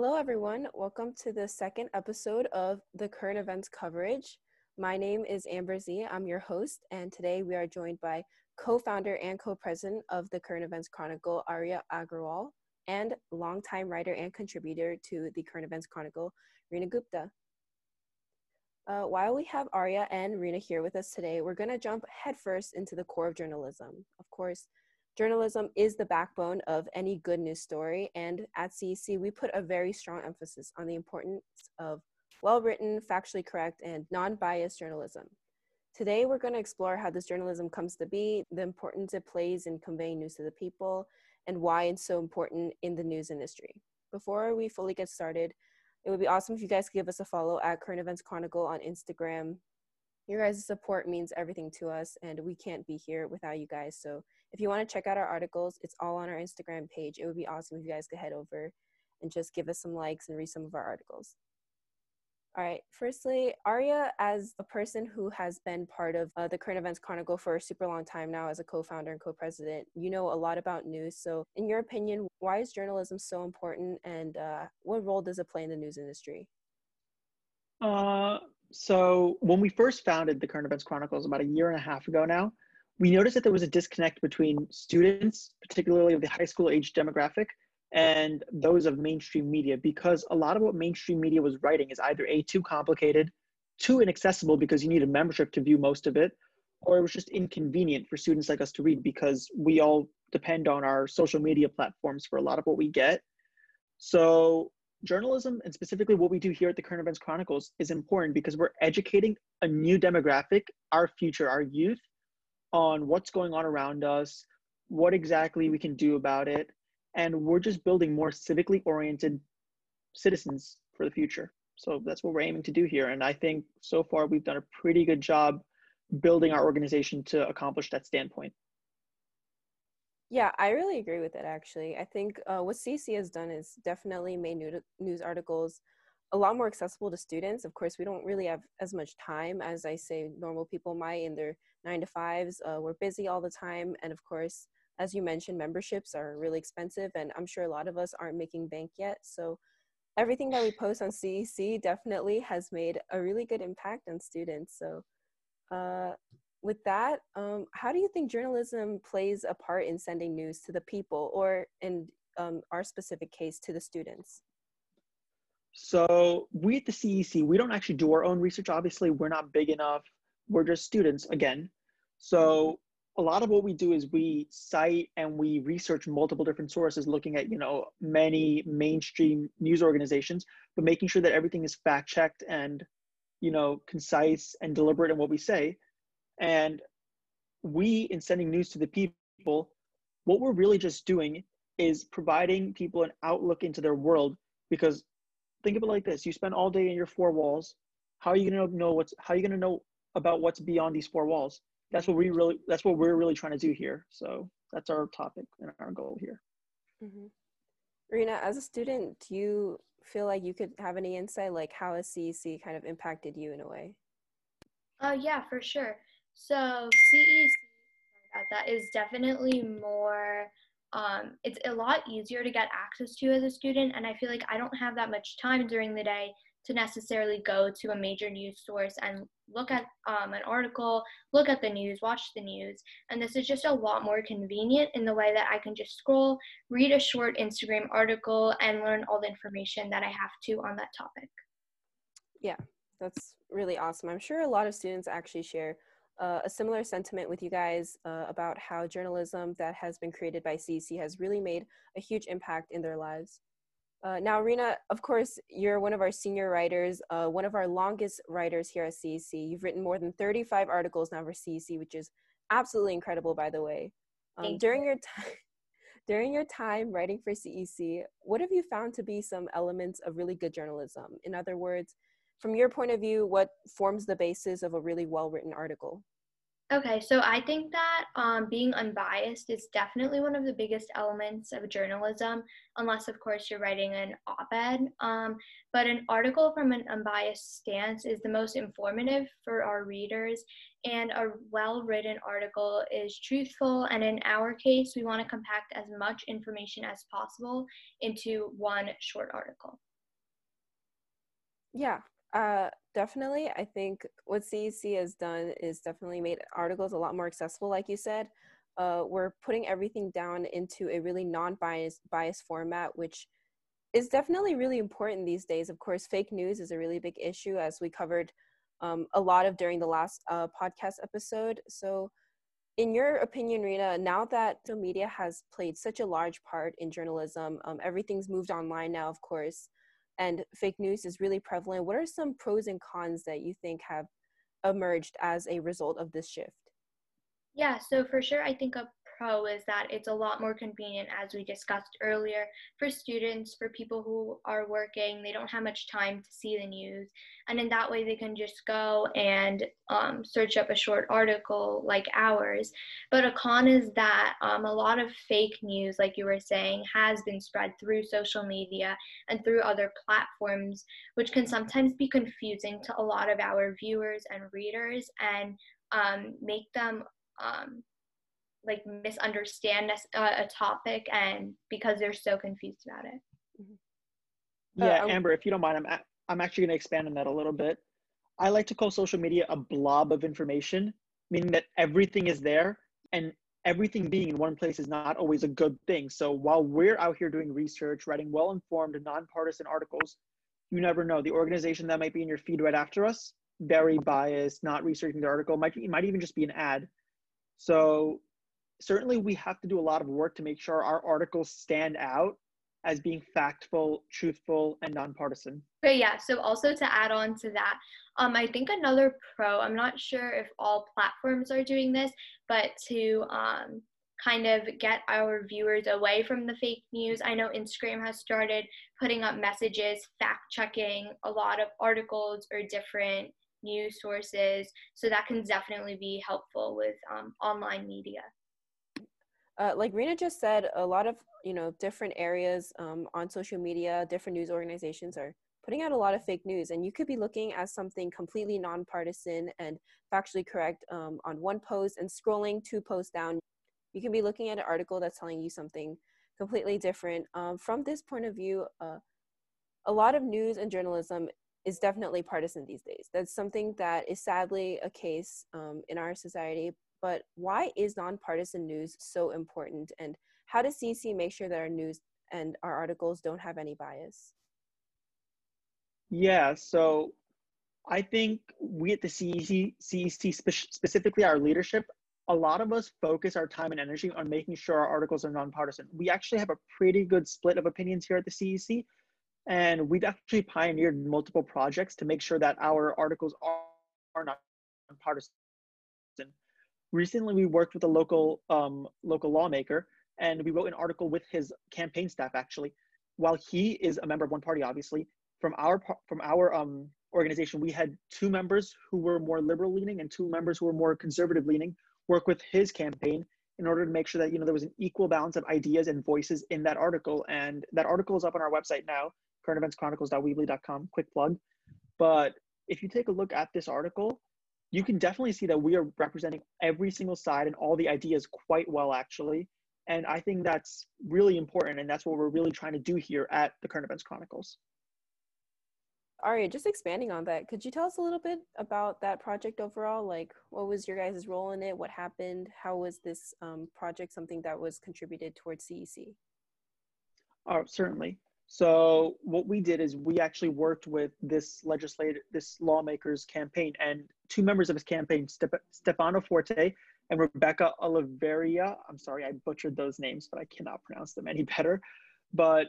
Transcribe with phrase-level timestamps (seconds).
[0.00, 0.68] Hello, everyone.
[0.74, 4.38] Welcome to the second episode of the current events coverage.
[4.78, 6.06] My name is Amber Z.
[6.08, 8.22] I'm your host, and today we are joined by
[8.60, 12.50] co founder and co president of the Current Events Chronicle, Arya Agrawal,
[12.86, 16.32] and longtime writer and contributor to the Current Events Chronicle,
[16.72, 17.28] Reena Gupta.
[18.86, 22.04] Uh, while we have Arya and Reena here with us today, we're going to jump
[22.22, 24.04] headfirst into the core of journalism.
[24.20, 24.68] Of course,
[25.18, 29.60] Journalism is the backbone of any good news story, and at CEC, we put a
[29.60, 31.42] very strong emphasis on the importance
[31.80, 32.02] of
[32.40, 35.24] well written, factually correct, and non biased journalism.
[35.92, 39.66] Today, we're going to explore how this journalism comes to be, the importance it plays
[39.66, 41.08] in conveying news to the people,
[41.48, 43.74] and why it's so important in the news industry.
[44.12, 45.52] Before we fully get started,
[46.04, 48.22] it would be awesome if you guys could give us a follow at Current Events
[48.22, 49.56] Chronicle on Instagram.
[50.28, 53.96] Your guys' support means everything to us, and we can't be here without you guys.
[53.98, 57.18] So if you want to check out our articles, it's all on our Instagram page.
[57.18, 58.70] It would be awesome if you guys could head over
[59.22, 61.36] and just give us some likes and read some of our articles.
[62.56, 66.78] All right, firstly, Arya, as a person who has been part of uh, the Current
[66.78, 69.86] Events Chronicle for a super long time now as a co founder and co president,
[69.94, 71.16] you know a lot about news.
[71.16, 75.48] So, in your opinion, why is journalism so important and uh, what role does it
[75.48, 76.48] play in the news industry?
[77.80, 78.38] Uh,
[78.70, 82.06] so, when we first founded the Current Events Chronicles about a year and a half
[82.06, 82.52] ago now,
[82.98, 86.92] we noticed that there was a disconnect between students, particularly of the high school age
[86.92, 87.46] demographic,
[87.92, 91.98] and those of mainstream media because a lot of what mainstream media was writing is
[92.00, 93.32] either a too complicated,
[93.78, 96.32] too inaccessible because you need a membership to view most of it,
[96.82, 100.68] or it was just inconvenient for students like us to read because we all depend
[100.68, 103.22] on our social media platforms for a lot of what we get.
[103.96, 104.70] So
[105.04, 108.56] journalism and specifically what we do here at the Current Events Chronicles is important because
[108.56, 112.00] we're educating a new demographic, our future, our youth,
[112.72, 114.44] on what's going on around us,
[114.88, 116.68] what exactly we can do about it,
[117.14, 119.40] and we're just building more civically oriented
[120.14, 121.52] citizens for the future.
[121.76, 123.08] So that's what we're aiming to do here.
[123.08, 125.60] And I think so far we've done a pretty good job
[126.20, 128.52] building our organization to accomplish that standpoint.
[130.30, 131.96] Yeah, I really agree with it actually.
[131.96, 134.58] I think uh, what CEC has done is definitely made
[135.00, 135.80] news articles
[136.32, 137.64] a lot more accessible to students.
[137.64, 141.22] Of course, we don't really have as much time as I say normal people might
[141.22, 142.60] in their nine to fives.
[142.66, 143.94] Uh, we're busy all the time.
[144.02, 144.68] And of course,
[144.98, 147.10] as you mentioned, memberships are really expensive.
[147.14, 149.16] And I'm sure a lot of us aren't making bank yet.
[149.22, 149.58] So
[150.18, 154.78] everything that we post on CEC definitely has made a really good impact on students.
[154.78, 155.02] So
[155.74, 156.12] uh,
[156.62, 160.72] with that, um, how do you think journalism plays a part in sending news to
[160.72, 162.08] the people or in
[162.38, 164.42] um, our specific case to the students?
[165.72, 168.68] So we at the CEC, we don't actually do our own research.
[168.68, 170.02] Obviously, we're not big enough.
[170.48, 171.70] We're just students again.
[172.18, 172.80] So
[173.16, 177.06] a lot of what we do is we cite and we research multiple different sources,
[177.06, 182.08] looking at you know many mainstream news organizations, but making sure that everything is fact
[182.08, 182.84] checked and
[183.40, 185.76] you know concise and deliberate in what we say.
[186.40, 186.80] And
[187.62, 189.70] we, in sending news to the people,
[190.24, 191.42] what we're really just doing
[191.78, 194.36] is providing people an outlook into their world
[194.70, 195.04] because
[195.62, 197.74] think of it like this: you spend all day in your four walls.
[198.18, 199.14] How are you gonna know what's?
[199.18, 199.82] How are you gonna know
[200.14, 201.60] about what's beyond these four walls?
[201.90, 202.58] That's what we really.
[202.66, 204.06] That's what we're really trying to do here.
[204.10, 206.40] So that's our topic and our goal here.
[207.02, 207.26] Mm-hmm.
[208.14, 211.94] Reena, as a student, do you feel like you could have any insight, like how
[211.94, 213.94] has CEC kind of impacted you in a way?
[215.00, 215.96] Uh, yeah, for sure.
[216.38, 217.48] So CEC
[218.50, 220.46] that is definitely more
[220.94, 223.92] um, it's a lot easier to get access to as a student.
[223.94, 226.32] And I feel like I don't have that much time during the day
[226.64, 231.48] to necessarily go to a major news source and look at um, an article, look
[231.48, 232.82] at the news, watch the news.
[233.10, 235.96] And this is just a lot more convenient in the way that I can just
[235.96, 236.38] scroll,
[236.70, 240.76] read a short Instagram article, and learn all the information that I have to on
[240.76, 241.28] that topic.
[242.40, 242.56] Yeah,
[242.98, 244.08] that's really awesome.
[244.08, 245.76] I'm sure a lot of students actually share
[246.20, 250.42] uh, a similar sentiment with you guys uh, about how journalism that has been created
[250.42, 251.64] by CEC has really made
[251.96, 253.40] a huge impact in their lives.
[254.04, 257.66] Uh, now, Reena, of course, you're one of our senior writers, uh, one of our
[257.66, 259.32] longest writers here at CEC.
[259.32, 262.10] You've written more than 35 articles now for CEC, which is
[262.50, 263.90] absolutely incredible, by the way.
[264.36, 265.32] Um, during your time,
[266.06, 270.16] during your time writing for CEC, what have you found to be some elements of
[270.16, 271.06] really good journalism?
[271.24, 271.96] In other words,
[272.38, 276.04] from your point of view, what forms the basis of a really well written article?
[276.70, 281.52] Okay, so I think that um, being unbiased is definitely one of the biggest elements
[281.52, 282.42] of journalism,
[282.76, 284.80] unless, of course, you're writing an op ed.
[285.00, 285.38] Um,
[285.72, 290.44] but an article from an unbiased stance is the most informative for our readers,
[290.84, 293.84] and a well written article is truthful.
[293.84, 297.64] And in our case, we want to compact as much information as possible
[298.02, 299.80] into one short article.
[301.72, 302.00] Yeah,
[302.32, 303.50] uh, definitely.
[303.56, 307.88] I think what CEC has done is definitely made articles a lot more accessible, like
[307.88, 308.28] you said.
[308.76, 313.26] Uh, we're putting everything down into a really non-biased biased format, which
[313.92, 315.70] is definitely really important these days.
[315.70, 318.30] Of course, fake news is a really big issue, as we covered
[318.80, 321.60] um, a lot of during the last uh, podcast episode.
[321.68, 322.10] So,
[322.76, 326.92] in your opinion, Reena, now that social media has played such a large part in
[326.92, 329.68] journalism, um, everything's moved online now, of course,
[330.18, 331.84] and fake news is really prevalent.
[331.84, 334.06] What are some pros and cons that you think have
[334.64, 336.50] emerged as a result of this shift?
[337.54, 338.88] Yeah, so for sure, I think a
[339.18, 342.46] pro is that it's a lot more convenient, as we discussed earlier,
[342.78, 345.22] for students, for people who are working.
[345.22, 347.08] They don't have much time to see the news.
[347.48, 351.82] And in that way, they can just go and um, search up a short article
[351.84, 352.70] like ours.
[353.10, 356.84] But a con is that um, a lot of fake news, like you were saying,
[356.94, 358.96] has been spread through social media
[359.28, 360.84] and through other platforms,
[361.16, 365.56] which can sometimes be confusing to a lot of our viewers and readers and
[365.90, 367.02] um, make them
[367.42, 367.82] um,
[368.68, 373.20] like misunderstand a, a, topic and because they're so confused about it.
[373.60, 374.84] Mm-hmm.
[374.84, 375.98] Yeah, uh, Amber, if you don't mind, I'm
[376.28, 377.78] I'm actually going to expand on that a little bit.
[378.38, 380.92] I like to call social media a blob of information,
[381.30, 382.78] meaning that everything is there
[383.12, 383.32] and
[383.64, 386.08] everything being in one place is not always a good thing.
[386.08, 390.16] So while we're out here doing research, writing well-informed and nonpartisan articles,
[390.70, 391.20] you never know.
[391.22, 395.20] The organization that might be in your feed right after us, very biased, not researching
[395.20, 396.86] the article, might, it might even just be an ad.
[397.56, 398.20] So
[398.80, 401.96] certainly we have to do a lot of work to make sure our articles stand
[401.96, 402.36] out
[402.84, 405.60] as being factful, truthful, and nonpartisan.
[405.82, 407.78] But yeah, so also to add on to that,
[408.18, 412.10] um, I think another pro, I'm not sure if all platforms are doing this,
[412.48, 413.82] but to um,
[414.22, 417.20] kind of get our viewers away from the fake news.
[417.24, 418.64] I know Instagram has started
[419.00, 423.28] putting up messages, fact checking a lot of articles or different
[423.62, 424.68] news sources.
[424.94, 428.22] So that can definitely be helpful with um, online media.
[429.58, 433.58] Uh, like Reena just said, a lot of you know different areas um, on social
[433.58, 435.34] media, different news organizations are
[435.64, 438.58] putting out a lot of fake news, and you could be looking at something completely
[438.58, 439.78] nonpartisan and
[440.12, 443.38] factually correct um, on one post, and scrolling two posts down,
[443.92, 445.96] you can be looking at an article that's telling you something
[446.38, 447.26] completely different.
[447.34, 448.98] Um, from this point of view, uh,
[449.86, 451.28] a lot of news and journalism
[451.64, 453.08] is definitely partisan these days.
[453.12, 456.72] That's something that is sadly a case um, in our society.
[457.00, 459.92] But why is nonpartisan news so important?
[459.98, 460.16] And
[460.46, 462.00] how does CEC make sure that our news
[462.32, 464.32] and our articles don't have any bias?
[466.10, 467.12] Yeah, so
[467.88, 471.86] I think we at the CEC, CEC spe- specifically our leadership,
[472.28, 475.30] a lot of us focus our time and energy on making sure our articles are
[475.30, 475.86] nonpartisan.
[475.96, 478.84] We actually have a pretty good split of opinions here at the CEC,
[479.46, 483.62] and we've actually pioneered multiple projects to make sure that our articles are,
[484.14, 484.38] are not
[485.02, 485.32] partisan.
[486.92, 489.86] Recently, we worked with a local um, local lawmaker,
[490.18, 492.30] and we wrote an article with his campaign staff.
[492.34, 492.72] Actually,
[493.16, 495.06] while he is a member of one party, obviously,
[495.40, 500.00] from our from our um, organization, we had two members who were more liberal leaning
[500.00, 501.74] and two members who were more conservative leaning
[502.08, 503.24] work with his campaign
[503.58, 505.88] in order to make sure that you know there was an equal balance of ideas
[505.88, 507.24] and voices in that article.
[507.28, 509.12] And that article is up on our website now
[509.46, 511.36] currenteventschronicles.weebly.com, quick plug.
[511.98, 512.34] But
[512.68, 514.20] if you take a look at this article,
[514.70, 518.26] you can definitely see that we are representing every single side and all the ideas
[518.26, 519.48] quite well, actually.
[519.88, 521.80] And I think that's really important.
[521.80, 524.58] And that's what we're really trying to do here at the Current Events Chronicles.
[526.22, 529.60] Arya, just expanding on that, could you tell us a little bit about that project
[529.60, 530.04] overall?
[530.04, 531.78] Like, what was your guys' role in it?
[531.78, 532.48] What happened?
[532.60, 536.14] How was this um, project something that was contributed towards CEC?
[537.46, 538.18] Oh, certainly.
[538.46, 544.02] So what we did is we actually worked with this legislator, this lawmaker's campaign, and
[544.28, 545.26] two members of his campaign,
[545.70, 546.74] Stefano Forte
[547.10, 548.76] and Rebecca Oliveria.
[548.88, 551.80] I'm sorry, I butchered those names, but I cannot pronounce them any better.
[552.32, 552.68] But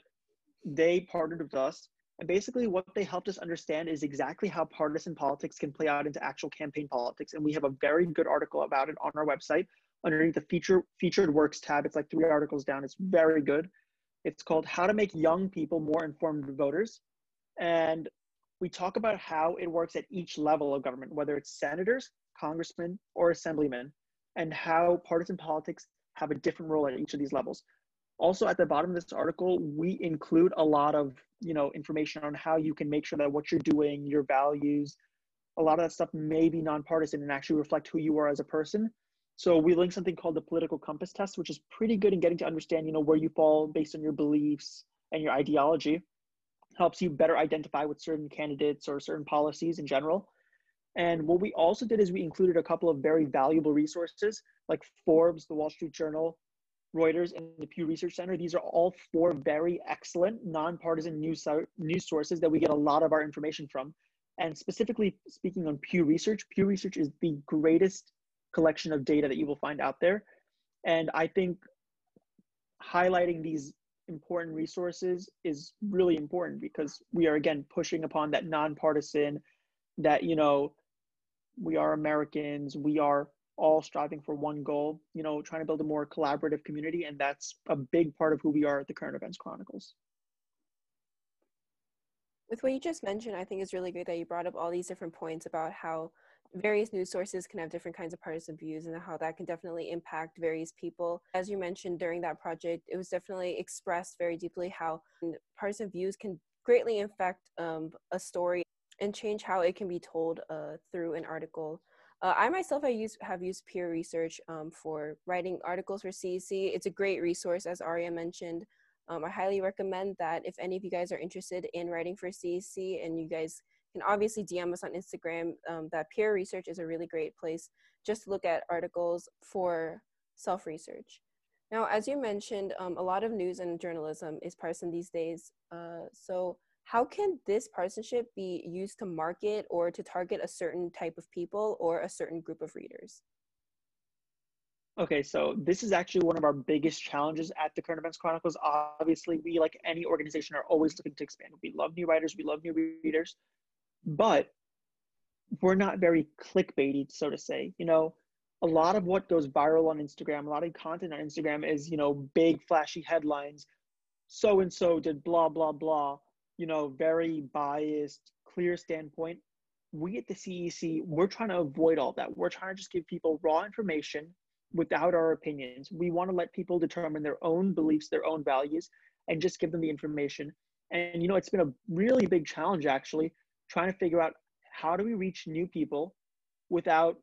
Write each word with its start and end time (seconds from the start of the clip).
they 0.66 1.02
partnered 1.02 1.42
with 1.42 1.56
us, 1.56 1.90
and 2.20 2.28
basically 2.28 2.68
what 2.68 2.86
they 2.96 3.04
helped 3.04 3.30
us 3.30 3.38
understand 3.38 3.88
is 3.88 4.04
exactly 4.04 4.50
how 4.50 4.66
partisan 4.66 5.16
politics 5.16 5.58
can 5.58 5.72
play 5.72 5.88
out 5.88 6.06
into 6.06 6.24
actual 6.24 6.50
campaign 6.50 6.88
politics. 6.88 7.34
And 7.34 7.44
we 7.44 7.54
have 7.54 7.64
a 7.64 7.74
very 7.82 8.06
good 8.06 8.28
article 8.28 8.64
about 8.64 8.90
it 8.90 8.96
on 9.02 9.12
our 9.16 9.26
website 9.26 9.66
underneath 10.06 10.36
the 10.36 10.42
feature 10.42 10.84
featured 11.00 11.34
works 11.34 11.60
tab. 11.60 11.86
It's 11.86 11.96
like 11.96 12.10
three 12.10 12.26
articles 12.26 12.64
down. 12.64 12.84
It's 12.84 12.96
very 13.00 13.42
good. 13.42 13.70
It's 14.26 14.44
called 14.44 14.66
How 14.66 14.86
to 14.86 14.94
Make 14.94 15.16
Young 15.16 15.50
People 15.50 15.80
More 15.80 16.04
Informed 16.04 16.46
Voters. 16.58 17.02
And 17.60 18.10
we 18.62 18.70
talk 18.70 18.98
about 18.98 19.18
how 19.18 19.56
it 19.60 19.68
works 19.68 19.96
at 19.96 20.06
each 20.10 20.38
level 20.38 20.76
of 20.76 20.84
government, 20.84 21.14
whether 21.14 21.38
it's 21.38 21.60
senators, 21.60 22.10
congressmen, 22.40 23.00
or 23.16 23.32
assemblymen, 23.32 23.92
and 24.36 24.54
how 24.54 25.02
partisan 25.06 25.38
politics 25.38 25.88
have 26.14 26.32
a 26.32 26.36
different 26.36 26.72
role 26.72 26.88
at 26.88 27.00
each 27.00 27.14
of 27.14 27.20
these 27.20 27.34
levels. 27.34 27.64
Also, 28.18 28.48
at 28.48 28.58
the 28.58 28.66
bottom 28.66 28.92
of 28.92 28.96
this 28.96 29.14
article, 29.14 29.60
we 29.60 29.98
include 30.02 30.54
a 30.58 30.64
lot 30.64 30.94
of 30.94 31.14
you 31.42 31.54
know 31.54 31.72
information 31.74 32.24
on 32.24 32.34
how 32.34 32.58
you 32.58 32.74
can 32.74 32.90
make 32.90 33.06
sure 33.06 33.18
that 33.18 33.32
what 33.32 33.52
you're 33.52 33.62
doing, 33.62 34.06
your 34.06 34.24
values, 34.24 34.98
a 35.58 35.62
lot 35.62 35.80
of 35.80 35.86
that 35.86 35.92
stuff 35.92 36.10
may 36.14 36.50
be 36.50 36.62
nonpartisan 36.62 37.22
and 37.22 37.32
actually 37.32 37.58
reflect 37.58 37.88
who 37.88 38.00
you 38.00 38.18
are 38.18 38.28
as 38.28 38.40
a 38.40 38.44
person. 38.44 38.90
So 39.36 39.58
we 39.58 39.74
link 39.74 39.94
something 39.94 40.18
called 40.18 40.36
the 40.36 40.42
political 40.42 40.78
compass 40.78 41.14
test, 41.14 41.38
which 41.38 41.50
is 41.50 41.62
pretty 41.72 41.96
good 41.96 42.12
in 42.14 42.20
getting 42.20 42.38
to 42.40 42.46
understand, 42.46 42.86
you 42.86 42.92
know, 42.92 43.00
where 43.00 43.16
you 43.16 43.30
fall 43.30 43.68
based 43.68 43.96
on 43.96 44.02
your 44.02 44.12
beliefs 44.12 44.84
and 45.14 45.24
your 45.24 45.32
ideology. 45.32 46.02
Helps 46.78 47.02
you 47.02 47.10
better 47.10 47.38
identify 47.38 47.86
with 47.86 48.02
certain 48.02 48.30
candidates 48.30 48.88
or 48.88 49.00
certain 49.00 49.26
policies 49.26 49.80
in 49.80 49.88
general. 49.88 50.30
And 50.96 51.28
what 51.28 51.40
we 51.40 51.54
also 51.54 51.86
did 51.86 52.00
is 52.00 52.12
we 52.12 52.24
included 52.24 52.58
a 52.58 52.64
couple 52.64 52.90
of 52.90 52.98
very 52.98 53.26
valuable 53.26 53.74
resources 53.74 54.42
like 54.68 54.82
Forbes, 55.06 55.46
the 55.46 55.54
Wall 55.54 55.70
Street 55.70 55.92
Journal, 55.92 56.38
Reuters, 56.96 57.36
and 57.36 57.46
the 57.60 57.68
Pew 57.68 57.86
Research 57.86 58.16
Center. 58.16 58.36
These 58.36 58.56
are 58.56 58.60
all 58.60 58.94
four 59.12 59.34
very 59.34 59.80
excellent 59.88 60.44
nonpartisan 60.46 61.20
news, 61.20 61.48
news 61.78 62.08
sources 62.08 62.40
that 62.40 62.50
we 62.50 62.60
get 62.60 62.72
a 62.72 62.76
lot 62.76 63.04
of 63.04 63.14
our 63.14 63.24
information 63.24 63.68
from. 63.72 63.94
And 64.40 64.58
specifically 64.58 65.18
speaking 65.28 65.68
on 65.68 65.78
Pew 65.78 66.04
Research, 66.04 66.48
Pew 66.50 66.66
Research 66.66 66.98
is 66.98 67.12
the 67.22 67.38
greatest 67.46 68.12
collection 68.54 68.92
of 68.92 69.06
data 69.06 69.28
that 69.28 69.38
you 69.38 69.46
will 69.46 69.58
find 69.58 69.80
out 69.80 69.98
there. 70.00 70.24
And 70.86 71.12
I 71.14 71.28
think 71.28 71.58
highlighting 72.82 73.44
these 73.44 73.74
important 74.10 74.56
resources 74.56 75.30
is 75.44 75.74
really 75.90 76.18
important 76.18 76.60
because 76.60 77.02
we 77.14 77.28
are 77.28 77.36
again 77.36 77.64
pushing 77.70 78.04
upon 78.04 78.32
that 78.32 78.46
nonpartisan 78.46 79.42
that 79.98 80.24
you 80.24 80.36
know 80.36 80.74
we 81.62 81.78
are 81.78 81.94
americans 81.94 82.76
we 82.76 83.00
are 83.00 83.30
all 83.56 83.82
striving 83.82 84.20
for 84.20 84.36
one 84.36 84.64
goal 84.64 85.00
you 85.14 85.24
know 85.24 85.42
trying 85.42 85.62
to 85.62 85.66
build 85.66 85.80
a 85.80 85.84
more 85.84 86.06
collaborative 86.06 86.64
community 86.66 87.04
and 87.04 87.18
that's 87.18 87.56
a 87.70 87.76
big 87.76 88.16
part 88.18 88.34
of 88.34 88.42
who 88.42 88.50
we 88.50 88.66
are 88.66 88.80
at 88.80 88.88
the 88.88 88.94
current 88.94 89.16
events 89.16 89.38
chronicles. 89.38 89.94
With 92.50 92.64
what 92.64 92.74
you 92.74 92.80
just 92.80 93.04
mentioned 93.04 93.36
i 93.36 93.44
think 93.44 93.62
it's 93.62 93.74
really 93.74 93.92
great 93.92 94.08
that 94.08 94.18
you 94.18 94.26
brought 94.26 94.48
up 94.48 94.56
all 94.56 94.72
these 94.72 94.88
different 94.88 95.14
points 95.14 95.46
about 95.46 95.72
how 95.72 96.12
various 96.56 96.94
news 96.94 97.12
sources 97.12 97.48
can 97.48 97.60
have 97.60 97.70
different 97.70 97.96
kinds 97.96 98.14
of 98.14 98.22
partisan 98.22 98.58
views 98.58 98.86
and 98.86 99.00
how 99.00 99.18
that 99.18 99.38
can 99.38 99.46
definitely 99.46 99.92
impact 99.92 100.38
various 100.40 100.74
people. 100.80 101.22
As 101.34 101.50
you 101.50 101.58
mentioned 101.58 102.00
during 102.00 102.22
that 102.22 102.40
project, 102.40 102.84
it 102.88 102.98
was 102.98 103.10
definitely 103.10 103.58
expressed 103.60 104.18
very 104.18 104.38
deeply 104.38 104.70
how 104.70 105.02
partisan 105.58 105.90
views 105.90 106.16
can 106.16 106.40
greatly 106.66 107.02
affect 107.02 107.52
um, 107.58 107.92
a 108.12 108.20
story 108.20 108.64
and 109.00 109.16
change 109.16 109.44
how 109.44 109.62
it 109.62 109.76
can 109.76 109.88
be 109.88 110.00
told 110.00 110.40
uh, 110.50 110.74
through 110.92 111.14
an 111.14 111.26
article. 111.26 111.82
Uh, 112.22 112.34
I 112.36 112.50
myself 112.50 112.84
I 112.84 112.90
use, 112.90 113.18
have 113.22 113.42
used 113.42 113.66
Pew 113.66 113.86
Research 113.86 114.42
um, 114.50 114.72
for 114.72 115.16
writing 115.26 115.58
articles 115.64 116.02
for 116.02 116.10
CEC. 116.10 116.50
It's 116.52 116.86
a 116.86 116.90
great 116.92 117.22
resource, 117.22 117.66
as 117.66 117.80
Arya 117.80 118.12
mentioned. 118.12 118.66
Um, 119.08 119.24
I 119.24 119.30
highly 119.30 119.62
recommend 119.62 120.16
that 120.20 120.46
if 120.46 120.56
any 120.60 120.76
of 120.76 120.84
you 120.84 120.92
guys 120.92 121.12
are 121.12 121.18
interested 121.18 121.66
in 121.74 121.88
writing 121.88 122.16
for 122.16 122.30
CEC 122.30 123.04
and 123.04 123.20
you 123.20 123.28
guys 123.28 123.62
can 123.94 124.02
obviously 124.08 124.44
DM 124.44 124.74
us 124.74 124.84
on 124.84 124.92
Instagram. 124.94 125.54
Um, 125.70 125.90
that 125.92 126.10
Pew 126.10 126.30
Research 126.32 126.68
is 126.68 126.80
a 126.80 126.86
really 126.86 127.08
great 127.08 127.36
place 127.38 127.70
just 128.06 128.24
to 128.24 128.30
look 128.30 128.46
at 128.46 128.64
articles 128.70 129.28
for 129.44 130.02
self 130.36 130.66
research. 130.66 131.22
Now, 131.72 131.86
as 131.86 132.08
you 132.08 132.20
mentioned, 132.20 132.74
um, 132.80 132.98
a 132.98 133.02
lot 133.02 133.24
of 133.24 133.32
news 133.32 133.60
and 133.60 133.80
journalism 133.80 134.40
is 134.42 134.56
partisan 134.56 134.90
these 134.90 135.10
days. 135.10 135.52
Uh, 135.72 136.08
so, 136.14 136.58
how 136.86 137.06
can 137.06 137.40
this 137.46 137.68
partisanship 137.68 138.28
be 138.36 138.64
used 138.68 138.98
to 139.00 139.06
market 139.06 139.68
or 139.70 139.92
to 139.92 140.02
target 140.02 140.40
a 140.44 140.48
certain 140.48 140.90
type 140.92 141.14
of 141.20 141.30
people 141.30 141.78
or 141.80 142.02
a 142.02 142.10
certain 142.10 142.42
group 142.42 142.64
of 142.64 142.76
readers? 142.76 143.22
Okay, 145.00 145.22
so 145.22 145.56
this 145.58 145.84
is 145.84 145.92
actually 145.92 146.26
one 146.26 146.36
of 146.36 146.44
our 146.44 146.52
biggest 146.52 147.02
challenges 147.02 147.52
at 147.64 147.72
the 147.76 147.82
Current 147.82 148.00
Events 148.00 148.18
Chronicles. 148.18 148.58
Obviously, 148.62 149.40
we, 149.46 149.60
like 149.60 149.80
any 149.86 150.04
organization, 150.04 150.56
are 150.56 150.66
always 150.68 150.98
looking 150.98 151.14
to 151.16 151.24
expand. 151.24 151.54
We 151.62 151.74
love 151.78 151.96
new 151.96 152.08
writers, 152.08 152.36
we 152.36 152.44
love 152.44 152.64
new 152.64 152.74
readers 153.04 153.36
but 154.06 154.52
we're 155.62 155.76
not 155.76 156.00
very 156.00 156.28
clickbaity, 156.42 157.12
so 157.12 157.30
to 157.30 157.38
say. 157.38 157.74
You 157.78 157.86
know, 157.86 158.14
a 158.62 158.68
lot 158.68 158.96
of 158.96 159.06
what 159.06 159.30
goes 159.30 159.48
viral 159.48 159.90
on 159.90 160.00
Instagram, 160.00 160.46
a 160.46 160.50
lot 160.50 160.64
of 160.64 160.74
content 160.74 161.14
on 161.14 161.20
Instagram 161.20 161.70
is, 161.70 161.90
you 161.90 161.98
know, 161.98 162.28
big 162.34 162.62
flashy 162.68 163.02
headlines. 163.02 163.66
So 164.28 164.60
and 164.60 164.72
so 164.72 165.00
did 165.00 165.24
blah, 165.24 165.50
blah, 165.50 165.72
blah, 165.72 166.20
you 166.58 166.68
know, 166.68 166.90
very 166.90 167.42
biased, 167.54 168.32
clear 168.46 168.78
standpoint. 168.78 169.40
We 169.92 170.18
at 170.18 170.28
the 170.28 170.36
CEC, 170.36 171.02
we're 171.06 171.28
trying 171.28 171.50
to 171.50 171.60
avoid 171.60 171.98
all 171.98 172.14
that. 172.14 172.38
We're 172.38 172.50
trying 172.50 172.76
to 172.76 172.80
just 172.80 172.92
give 172.92 173.08
people 173.08 173.40
raw 173.42 173.64
information 173.64 174.28
without 174.74 175.16
our 175.16 175.32
opinions. 175.32 175.90
We 175.92 176.12
want 176.12 176.30
to 176.30 176.36
let 176.36 176.54
people 176.54 176.78
determine 176.78 177.24
their 177.24 177.44
own 177.44 177.74
beliefs, 177.74 178.08
their 178.08 178.26
own 178.26 178.44
values, 178.44 178.90
and 179.28 179.42
just 179.42 179.60
give 179.60 179.72
them 179.72 179.82
the 179.82 179.90
information. 179.90 180.54
And, 180.92 181.24
you 181.24 181.28
know, 181.28 181.36
it's 181.38 181.50
been 181.50 181.62
a 181.62 181.74
really 181.90 182.28
big 182.28 182.46
challenge 182.46 182.86
actually 182.86 183.34
trying 183.70 183.92
to 183.92 183.98
figure 183.98 184.22
out 184.22 184.34
how 184.72 184.96
do 184.96 185.04
we 185.04 185.14
reach 185.14 185.46
new 185.48 185.68
people 185.68 186.16
without 186.70 187.18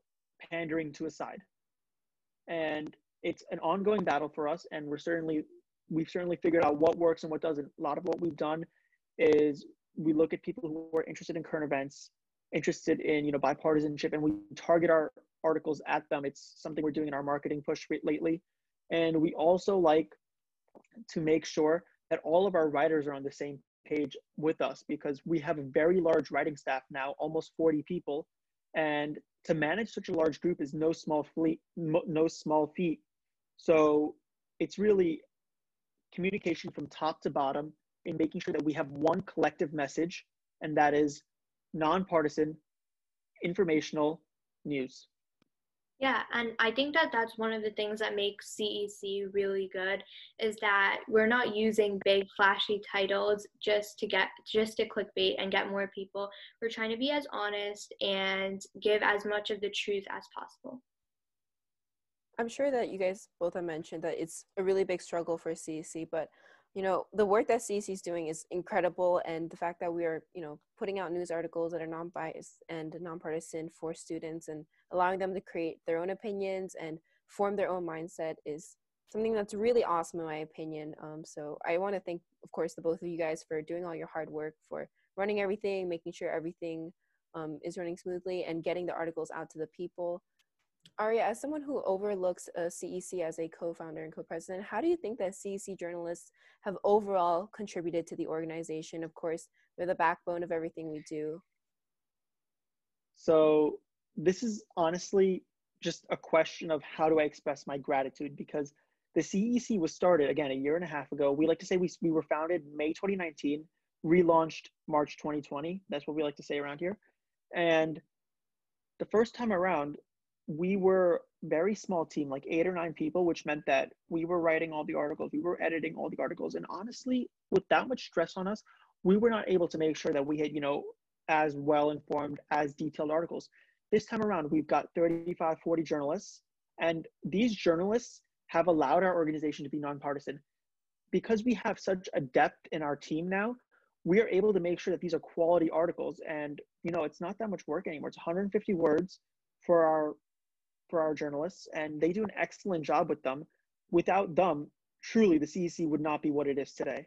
pandering 0.50 0.92
to 0.92 1.06
a 1.06 1.10
side. 1.10 1.42
And 2.48 2.94
it's 3.22 3.42
an 3.50 3.58
ongoing 3.60 4.04
battle 4.04 4.28
for 4.28 4.48
us, 4.48 4.66
and 4.72 4.86
we're 4.86 4.98
certainly 4.98 5.44
we've 5.88 6.10
certainly 6.10 6.36
figured 6.36 6.64
out 6.64 6.78
what 6.78 6.96
works 6.96 7.22
and 7.22 7.30
what 7.30 7.40
doesn't. 7.40 7.68
A 7.78 7.82
lot 7.82 7.98
of 7.98 8.04
what 8.04 8.20
we've 8.20 8.36
done 8.36 8.64
is 9.18 9.66
we 9.96 10.12
look 10.12 10.32
at 10.32 10.42
people 10.42 10.68
who 10.68 10.96
are 10.96 11.04
interested 11.04 11.36
in 11.36 11.42
current 11.42 11.64
events, 11.64 12.10
interested 12.54 13.00
in 13.00 13.24
you 13.24 13.32
know 13.32 13.38
bipartisanship, 13.38 14.12
and 14.12 14.22
we 14.22 14.32
target 14.54 14.90
our 14.90 15.12
articles 15.42 15.80
at 15.86 16.08
them. 16.10 16.24
It's 16.24 16.54
something 16.58 16.84
we're 16.84 16.90
doing 16.90 17.08
in 17.08 17.14
our 17.14 17.22
marketing 17.22 17.62
push 17.64 17.86
lately, 18.04 18.42
and 18.90 19.20
we 19.20 19.32
also 19.34 19.76
like 19.76 20.10
to 21.10 21.20
make 21.20 21.44
sure 21.44 21.82
that 22.10 22.20
all 22.22 22.46
of 22.46 22.54
our 22.54 22.68
writers 22.68 23.06
are 23.06 23.14
on 23.14 23.24
the 23.24 23.32
same 23.32 23.58
page 23.88 24.16
with 24.36 24.60
us 24.60 24.84
because 24.86 25.20
we 25.24 25.38
have 25.38 25.58
a 25.58 25.62
very 25.62 26.00
large 26.00 26.30
writing 26.30 26.56
staff 26.56 26.82
now, 26.90 27.14
almost 27.18 27.52
40 27.56 27.82
people. 27.86 28.26
And 28.74 29.18
to 29.44 29.54
manage 29.54 29.92
such 29.92 30.08
a 30.08 30.12
large 30.12 30.40
group 30.40 30.60
is 30.60 30.74
no 30.74 30.92
small 30.92 31.26
fleet, 31.34 31.60
no 31.76 32.28
small 32.28 32.72
feat. 32.76 33.00
So 33.56 34.14
it's 34.60 34.78
really 34.78 35.20
communication 36.14 36.70
from 36.70 36.86
top 36.88 37.20
to 37.22 37.30
bottom 37.30 37.72
in 38.04 38.16
making 38.16 38.40
sure 38.40 38.52
that 38.52 38.64
we 38.64 38.72
have 38.72 38.88
one 38.90 39.20
collective 39.22 39.72
message, 39.72 40.24
and 40.60 40.76
that 40.76 40.94
is 40.94 41.22
nonpartisan, 41.74 42.56
informational 43.42 44.20
news. 44.64 45.08
Yeah, 45.98 46.22
and 46.34 46.50
I 46.58 46.72
think 46.72 46.94
that 46.94 47.10
that's 47.10 47.38
one 47.38 47.54
of 47.54 47.62
the 47.62 47.70
things 47.70 48.00
that 48.00 48.14
makes 48.14 48.54
CEC 48.54 49.32
really 49.32 49.70
good 49.72 50.04
is 50.38 50.56
that 50.60 50.98
we're 51.08 51.26
not 51.26 51.56
using 51.56 51.98
big 52.04 52.26
flashy 52.36 52.82
titles 52.90 53.46
just 53.62 53.98
to 54.00 54.06
get 54.06 54.28
just 54.46 54.76
to 54.76 54.86
clickbait 54.86 55.36
and 55.38 55.50
get 55.50 55.70
more 55.70 55.90
people. 55.94 56.28
We're 56.60 56.68
trying 56.68 56.90
to 56.90 56.98
be 56.98 57.10
as 57.10 57.26
honest 57.32 57.94
and 58.02 58.60
give 58.82 59.02
as 59.02 59.24
much 59.24 59.50
of 59.50 59.62
the 59.62 59.70
truth 59.70 60.04
as 60.10 60.24
possible. 60.38 60.82
I'm 62.38 62.48
sure 62.48 62.70
that 62.70 62.90
you 62.90 62.98
guys 62.98 63.28
both 63.40 63.54
have 63.54 63.64
mentioned 63.64 64.02
that 64.02 64.20
it's 64.20 64.44
a 64.58 64.62
really 64.62 64.84
big 64.84 65.00
struggle 65.00 65.38
for 65.38 65.52
CEC, 65.52 66.08
but 66.12 66.28
you 66.76 66.82
know 66.82 67.06
the 67.14 67.24
work 67.24 67.48
that 67.48 67.60
CEC 67.60 67.88
is 67.88 68.02
doing 68.02 68.26
is 68.26 68.44
incredible, 68.50 69.22
and 69.24 69.50
the 69.50 69.56
fact 69.56 69.80
that 69.80 69.92
we 69.92 70.04
are 70.04 70.22
you 70.34 70.42
know 70.42 70.60
putting 70.78 70.98
out 70.98 71.10
news 71.10 71.30
articles 71.30 71.72
that 71.72 71.80
are 71.80 71.86
non-biased 71.86 72.62
and 72.68 72.94
nonpartisan 73.00 73.70
for 73.70 73.94
students 73.94 74.48
and 74.48 74.66
allowing 74.92 75.18
them 75.18 75.32
to 75.32 75.40
create 75.40 75.78
their 75.86 75.98
own 75.98 76.10
opinions 76.10 76.76
and 76.78 76.98
form 77.28 77.56
their 77.56 77.70
own 77.70 77.84
mindset 77.84 78.34
is 78.44 78.76
something 79.08 79.32
that's 79.32 79.54
really 79.54 79.84
awesome 79.84 80.20
in 80.20 80.26
my 80.26 80.36
opinion. 80.36 80.94
Um, 81.02 81.22
so 81.24 81.56
I 81.66 81.78
want 81.78 81.94
to 81.94 82.00
thank, 82.00 82.20
of 82.44 82.52
course, 82.52 82.74
the 82.74 82.82
both 82.82 83.00
of 83.00 83.08
you 83.08 83.16
guys 83.16 83.42
for 83.48 83.62
doing 83.62 83.86
all 83.86 83.94
your 83.94 84.08
hard 84.08 84.28
work 84.28 84.54
for 84.68 84.86
running 85.16 85.40
everything, 85.40 85.88
making 85.88 86.12
sure 86.12 86.30
everything 86.30 86.92
um, 87.34 87.58
is 87.64 87.78
running 87.78 87.96
smoothly, 87.96 88.44
and 88.44 88.62
getting 88.62 88.84
the 88.84 88.92
articles 88.92 89.30
out 89.34 89.48
to 89.50 89.58
the 89.58 89.68
people. 89.68 90.22
Arya, 90.98 91.24
as 91.24 91.40
someone 91.40 91.62
who 91.62 91.82
overlooks 91.84 92.48
uh, 92.58 92.62
a 92.62 92.66
CEC 92.66 93.22
as 93.22 93.38
a 93.38 93.48
co-founder 93.48 94.04
and 94.04 94.14
co-president, 94.14 94.64
how 94.64 94.80
do 94.80 94.88
you 94.88 94.96
think 94.96 95.18
that 95.18 95.32
CEC 95.32 95.78
journalists 95.78 96.30
have 96.62 96.76
overall 96.84 97.50
contributed 97.54 98.06
to 98.08 98.16
the 98.16 98.26
organization? 98.26 99.04
Of 99.04 99.14
course, 99.14 99.48
they're 99.76 99.86
the 99.86 99.94
backbone 99.94 100.42
of 100.42 100.52
everything 100.52 100.90
we 100.90 101.02
do. 101.08 101.40
So 103.16 103.78
this 104.16 104.42
is 104.42 104.64
honestly 104.76 105.44
just 105.82 106.06
a 106.10 106.16
question 106.16 106.70
of 106.70 106.82
how 106.82 107.08
do 107.08 107.20
I 107.20 107.24
express 107.24 107.66
my 107.66 107.78
gratitude 107.78 108.36
because 108.36 108.72
the 109.14 109.20
CEC 109.20 109.78
was 109.78 109.94
started 109.94 110.30
again 110.30 110.50
a 110.50 110.54
year 110.54 110.76
and 110.76 110.84
a 110.84 110.88
half 110.88 111.10
ago. 111.12 111.32
We 111.32 111.46
like 111.46 111.58
to 111.60 111.66
say 111.66 111.76
we, 111.76 111.90
we 112.02 112.10
were 112.10 112.22
founded 112.22 112.62
May 112.74 112.92
2019, 112.92 113.64
relaunched 114.04 114.68
March 114.88 115.16
2020. 115.16 115.80
That's 115.88 116.06
what 116.06 116.16
we 116.16 116.22
like 116.22 116.36
to 116.36 116.42
say 116.42 116.58
around 116.58 116.80
here. 116.80 116.98
And 117.54 118.00
the 118.98 119.06
first 119.06 119.34
time 119.34 119.52
around, 119.52 119.96
we 120.46 120.76
were 120.76 121.22
very 121.42 121.74
small 121.74 122.04
team, 122.04 122.28
like 122.28 122.44
eight 122.48 122.66
or 122.66 122.72
nine 122.72 122.92
people, 122.92 123.24
which 123.24 123.46
meant 123.46 123.64
that 123.66 123.92
we 124.08 124.24
were 124.24 124.40
writing 124.40 124.72
all 124.72 124.84
the 124.84 124.94
articles, 124.94 125.30
we 125.32 125.40
were 125.40 125.60
editing 125.62 125.94
all 125.96 126.08
the 126.08 126.18
articles, 126.18 126.54
and 126.54 126.66
honestly, 126.68 127.28
with 127.50 127.64
that 127.68 127.88
much 127.88 128.06
stress 128.06 128.34
on 128.36 128.46
us, 128.46 128.62
we 129.02 129.16
were 129.16 129.30
not 129.30 129.48
able 129.48 129.68
to 129.68 129.78
make 129.78 129.96
sure 129.96 130.12
that 130.12 130.24
we 130.24 130.38
had, 130.38 130.52
you 130.52 130.60
know, 130.60 130.84
as 131.28 131.56
well 131.56 131.90
informed, 131.90 132.38
as 132.50 132.74
detailed 132.74 133.10
articles. 133.10 133.48
This 133.92 134.06
time 134.06 134.22
around, 134.22 134.50
we've 134.50 134.66
got 134.66 134.88
35, 134.94 135.58
40 135.62 135.82
journalists, 135.82 136.42
and 136.80 137.06
these 137.24 137.54
journalists 137.54 138.22
have 138.48 138.68
allowed 138.68 139.02
our 139.02 139.14
organization 139.14 139.64
to 139.64 139.70
be 139.70 139.78
nonpartisan. 139.78 140.40
Because 141.10 141.44
we 141.44 141.54
have 141.64 141.78
such 141.78 142.08
a 142.14 142.20
depth 142.20 142.66
in 142.72 142.82
our 142.82 142.96
team 142.96 143.28
now, 143.28 143.54
we 144.04 144.20
are 144.20 144.28
able 144.28 144.52
to 144.52 144.60
make 144.60 144.78
sure 144.78 144.92
that 144.92 145.00
these 145.00 145.14
are 145.14 145.18
quality 145.18 145.70
articles. 145.70 146.20
And, 146.28 146.60
you 146.82 146.92
know, 146.92 147.04
it's 147.04 147.20
not 147.20 147.38
that 147.38 147.50
much 147.50 147.66
work 147.66 147.86
anymore. 147.86 148.08
It's 148.08 148.18
150 148.18 148.74
words 148.74 149.18
for 149.64 149.84
our 149.84 150.14
for 150.88 151.00
our 151.00 151.14
journalists, 151.14 151.68
and 151.74 152.00
they 152.00 152.12
do 152.12 152.24
an 152.24 152.32
excellent 152.36 152.84
job 152.84 153.08
with 153.08 153.22
them. 153.22 153.46
Without 153.90 154.34
them, 154.34 154.70
truly, 155.02 155.38
the 155.38 155.46
CEC 155.46 155.88
would 155.88 156.00
not 156.00 156.22
be 156.22 156.30
what 156.30 156.46
it 156.46 156.58
is 156.58 156.72
today. 156.72 157.06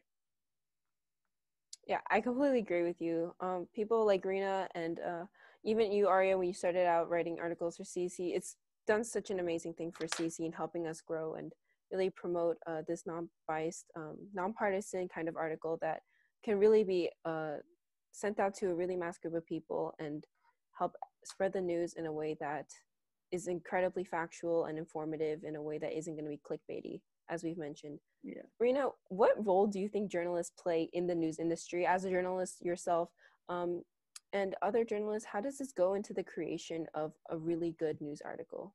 Yeah, 1.88 2.00
I 2.12 2.22
completely 2.22 2.60
agree 2.60 2.84
with 2.84 3.02
you. 3.02 3.34
Um, 3.40 3.68
people 3.74 4.06
like 4.06 4.24
Reena 4.24 4.68
and 4.76 5.00
uh, 5.00 5.26
even 5.64 5.92
you, 5.92 6.08
Arya, 6.08 6.38
when 6.38 6.48
you 6.48 6.54
started 6.54 6.86
out 6.86 7.10
writing 7.10 7.38
articles 7.42 7.78
for 7.78 7.84
CEC, 7.84 8.36
it's 8.36 8.56
done 8.88 9.04
such 9.04 9.30
an 9.30 9.40
amazing 9.40 9.74
thing 9.74 9.92
for 9.92 10.08
CEC 10.08 10.40
in 10.40 10.52
helping 10.52 10.88
us 10.88 11.02
grow 11.02 11.36
and 11.36 11.52
really 11.92 12.10
promote 12.12 12.58
uh, 12.68 12.82
this 12.88 13.04
non-biased, 13.06 13.86
um, 13.96 14.18
nonpartisan 14.34 15.08
kind 15.08 15.28
of 15.28 15.36
article 15.36 15.78
that 15.82 16.02
can 16.44 16.60
really 16.60 16.84
be 16.84 17.10
uh, 17.26 17.56
sent 18.12 18.40
out 18.40 18.54
to 18.54 18.70
a 18.70 18.76
really 18.76 18.96
mass 18.96 19.18
group 19.18 19.34
of 19.34 19.46
people 19.46 19.94
and 20.00 20.26
help 20.78 20.96
spread 21.26 21.54
the 21.54 21.62
news 21.62 21.94
in 21.94 22.06
a 22.06 22.12
way 22.12 22.38
that 22.40 22.68
is 23.32 23.48
incredibly 23.48 24.04
factual 24.04 24.66
and 24.66 24.78
informative 24.78 25.44
in 25.44 25.56
a 25.56 25.62
way 25.62 25.78
that 25.78 25.98
isn't 25.98 26.16
going 26.16 26.26
to 26.26 26.30
be 26.30 26.40
clickbaity, 26.40 27.02
as 27.30 27.44
we've 27.44 27.58
mentioned. 27.58 28.00
Yeah. 28.24 28.42
Reena, 28.62 28.92
what 29.10 29.46
role 29.46 29.68
do 29.68 29.80
you 29.80 29.88
think 29.88 30.12
journalists 30.12 30.54
play 30.62 30.90
in 30.94 31.08
the 31.08 31.16
news 31.16 31.40
industry? 31.40 31.86
As 31.86 32.06
a 32.06 32.10
journalist 32.10 32.64
yourself, 32.64 33.10
um, 33.48 33.84
and 34.34 34.56
other 34.62 34.84
journalists, 34.84 35.28
how 35.32 35.42
does 35.42 35.58
this 35.58 35.72
go 35.72 35.96
into 35.96 36.14
the 36.14 36.24
creation 36.24 36.86
of 36.94 37.14
a 37.30 37.38
really 37.38 37.76
good 37.80 38.00
news 38.00 38.22
article? 38.24 38.74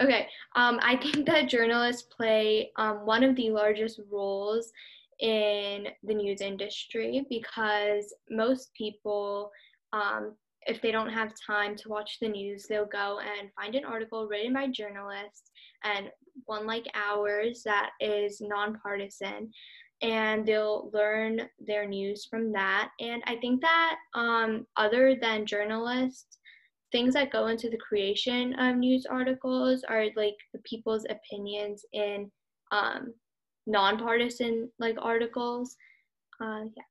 Okay, 0.00 0.28
um, 0.54 0.78
I 0.82 0.96
think 0.96 1.26
that 1.26 1.48
journalists 1.48 2.02
play 2.02 2.70
um, 2.76 3.04
one 3.04 3.24
of 3.24 3.34
the 3.34 3.50
largest 3.50 4.00
roles 4.10 4.72
in 5.20 5.88
the 6.02 6.14
news 6.14 6.40
industry 6.40 7.24
because 7.28 8.14
most 8.30 8.72
people, 8.74 9.50
um, 9.92 10.34
if 10.66 10.80
they 10.80 10.90
don't 10.90 11.10
have 11.10 11.32
time 11.46 11.76
to 11.76 11.88
watch 11.88 12.18
the 12.20 12.28
news, 12.28 12.66
they'll 12.66 12.86
go 12.86 13.20
and 13.20 13.50
find 13.54 13.74
an 13.74 13.84
article 13.84 14.26
written 14.26 14.52
by 14.52 14.68
journalists 14.68 15.50
and 15.84 16.10
one 16.46 16.66
like 16.66 16.86
ours 16.94 17.62
that 17.64 17.90
is 18.00 18.40
nonpartisan 18.40 19.50
and 20.02 20.46
they'll 20.46 20.90
learn 20.92 21.40
their 21.58 21.86
news 21.86 22.26
from 22.26 22.52
that. 22.52 22.90
And 23.00 23.22
I 23.26 23.36
think 23.36 23.60
that 23.62 23.96
um, 24.14 24.66
other 24.76 25.16
than 25.20 25.46
journalists, 25.46 26.38
things 26.92 27.14
that 27.14 27.32
go 27.32 27.46
into 27.46 27.70
the 27.70 27.78
creation 27.78 28.54
of 28.58 28.76
news 28.76 29.06
articles 29.06 29.82
are 29.88 30.06
like 30.16 30.36
the 30.52 30.60
people's 30.64 31.06
opinions 31.08 31.84
in 31.92 32.30
um, 32.70 33.14
nonpartisan 33.66 34.70
like 34.78 34.96
articles. 35.00 35.76
Uh, 36.40 36.64
yeah. 36.76 36.82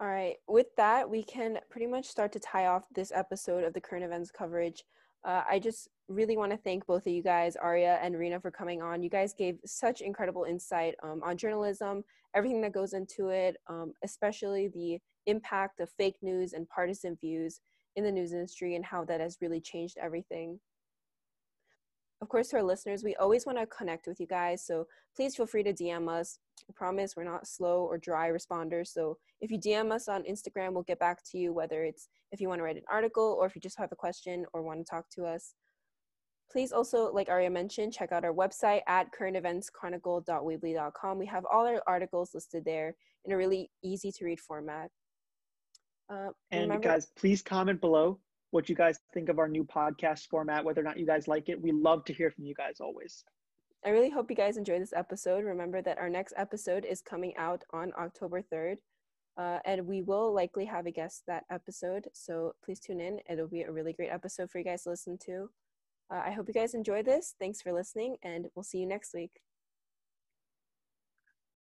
All 0.00 0.08
right. 0.08 0.36
With 0.48 0.74
that, 0.76 1.08
we 1.08 1.22
can 1.22 1.60
pretty 1.70 1.86
much 1.86 2.06
start 2.06 2.32
to 2.32 2.40
tie 2.40 2.66
off 2.66 2.84
this 2.92 3.12
episode 3.14 3.62
of 3.62 3.72
the 3.72 3.80
current 3.80 4.04
events 4.04 4.30
coverage. 4.30 4.82
Uh, 5.24 5.42
I 5.48 5.60
just 5.60 5.88
really 6.08 6.36
want 6.36 6.50
to 6.50 6.58
thank 6.58 6.84
both 6.84 7.06
of 7.06 7.12
you 7.12 7.22
guys, 7.22 7.54
Arya 7.54 8.00
and 8.02 8.16
Reena, 8.16 8.42
for 8.42 8.50
coming 8.50 8.82
on. 8.82 9.02
You 9.02 9.08
guys 9.08 9.32
gave 9.32 9.58
such 9.64 10.00
incredible 10.00 10.44
insight 10.44 10.96
um, 11.02 11.22
on 11.24 11.36
journalism, 11.36 12.04
everything 12.34 12.60
that 12.62 12.72
goes 12.72 12.92
into 12.92 13.28
it, 13.28 13.56
um, 13.68 13.92
especially 14.02 14.68
the 14.68 14.98
impact 15.26 15.78
of 15.78 15.88
fake 15.96 16.16
news 16.22 16.52
and 16.54 16.68
partisan 16.68 17.16
views 17.20 17.60
in 17.94 18.02
the 18.02 18.12
news 18.12 18.32
industry 18.32 18.74
and 18.74 18.84
how 18.84 19.04
that 19.04 19.20
has 19.20 19.38
really 19.40 19.60
changed 19.60 19.96
everything. 19.98 20.58
Of 22.20 22.28
course, 22.28 22.48
to 22.48 22.56
our 22.56 22.62
listeners, 22.62 23.04
we 23.04 23.14
always 23.16 23.46
want 23.46 23.58
to 23.58 23.66
connect 23.66 24.08
with 24.08 24.18
you 24.18 24.26
guys, 24.26 24.66
so 24.66 24.86
please 25.14 25.36
feel 25.36 25.46
free 25.46 25.62
to 25.62 25.72
DM 25.72 26.08
us. 26.08 26.38
I 26.68 26.72
promise 26.74 27.14
we're 27.16 27.24
not 27.24 27.46
slow 27.46 27.84
or 27.84 27.98
dry 27.98 28.30
responders. 28.30 28.88
So 28.88 29.18
if 29.40 29.50
you 29.50 29.58
DM 29.58 29.92
us 29.92 30.08
on 30.08 30.22
Instagram, 30.22 30.72
we'll 30.72 30.84
get 30.84 30.98
back 30.98 31.22
to 31.30 31.38
you, 31.38 31.52
whether 31.52 31.84
it's 31.84 32.08
if 32.32 32.40
you 32.40 32.48
want 32.48 32.60
to 32.60 32.64
write 32.64 32.76
an 32.76 32.84
article 32.90 33.36
or 33.38 33.44
if 33.46 33.54
you 33.54 33.60
just 33.60 33.78
have 33.78 33.92
a 33.92 33.96
question 33.96 34.46
or 34.52 34.62
want 34.62 34.80
to 34.80 34.84
talk 34.84 35.08
to 35.10 35.24
us. 35.24 35.54
Please 36.50 36.72
also, 36.72 37.12
like 37.12 37.28
Arya 37.28 37.50
mentioned, 37.50 37.92
check 37.92 38.10
out 38.12 38.24
our 38.24 38.32
website 38.32 38.80
at 38.86 39.12
currenteventschronicle.weebly.com. 39.12 41.18
We 41.18 41.26
have 41.26 41.44
all 41.50 41.66
our 41.66 41.82
articles 41.86 42.32
listed 42.34 42.64
there 42.64 42.94
in 43.24 43.32
a 43.32 43.36
really 43.36 43.70
easy 43.82 44.12
to 44.12 44.24
read 44.24 44.38
format. 44.40 44.90
Uh, 46.10 46.30
and 46.50 46.62
remember- 46.62 46.88
guys, 46.88 47.06
please 47.16 47.42
comment 47.42 47.80
below 47.80 48.20
what 48.50 48.68
you 48.68 48.74
guys 48.76 49.00
think 49.12 49.28
of 49.28 49.40
our 49.40 49.48
new 49.48 49.64
podcast 49.64 50.28
format, 50.28 50.64
whether 50.64 50.80
or 50.80 50.84
not 50.84 50.96
you 50.96 51.06
guys 51.06 51.26
like 51.26 51.48
it. 51.48 51.60
We 51.60 51.72
love 51.72 52.04
to 52.04 52.12
hear 52.12 52.30
from 52.30 52.44
you 52.44 52.54
guys 52.54 52.78
always. 52.78 53.24
I 53.86 53.90
really 53.90 54.08
hope 54.08 54.30
you 54.30 54.36
guys 54.36 54.56
enjoy 54.56 54.78
this 54.78 54.94
episode. 54.94 55.44
Remember 55.44 55.82
that 55.82 55.98
our 55.98 56.08
next 56.08 56.32
episode 56.38 56.86
is 56.86 57.02
coming 57.02 57.36
out 57.36 57.64
on 57.70 57.92
October 57.98 58.40
3rd, 58.40 58.76
uh, 59.36 59.58
and 59.66 59.86
we 59.86 60.00
will 60.00 60.32
likely 60.32 60.64
have 60.64 60.86
a 60.86 60.90
guest 60.90 61.24
that 61.26 61.44
episode. 61.50 62.08
So 62.14 62.54
please 62.64 62.80
tune 62.80 63.00
in. 63.00 63.20
It'll 63.28 63.46
be 63.46 63.62
a 63.62 63.70
really 63.70 63.92
great 63.92 64.10
episode 64.10 64.50
for 64.50 64.56
you 64.58 64.64
guys 64.64 64.84
to 64.84 64.90
listen 64.90 65.18
to. 65.26 65.50
Uh, 66.10 66.22
I 66.24 66.30
hope 66.30 66.48
you 66.48 66.54
guys 66.54 66.72
enjoy 66.72 67.02
this. 67.02 67.34
Thanks 67.38 67.60
for 67.60 67.74
listening, 67.74 68.16
and 68.22 68.46
we'll 68.54 68.62
see 68.62 68.78
you 68.78 68.86
next 68.86 69.12
week. 69.12 69.32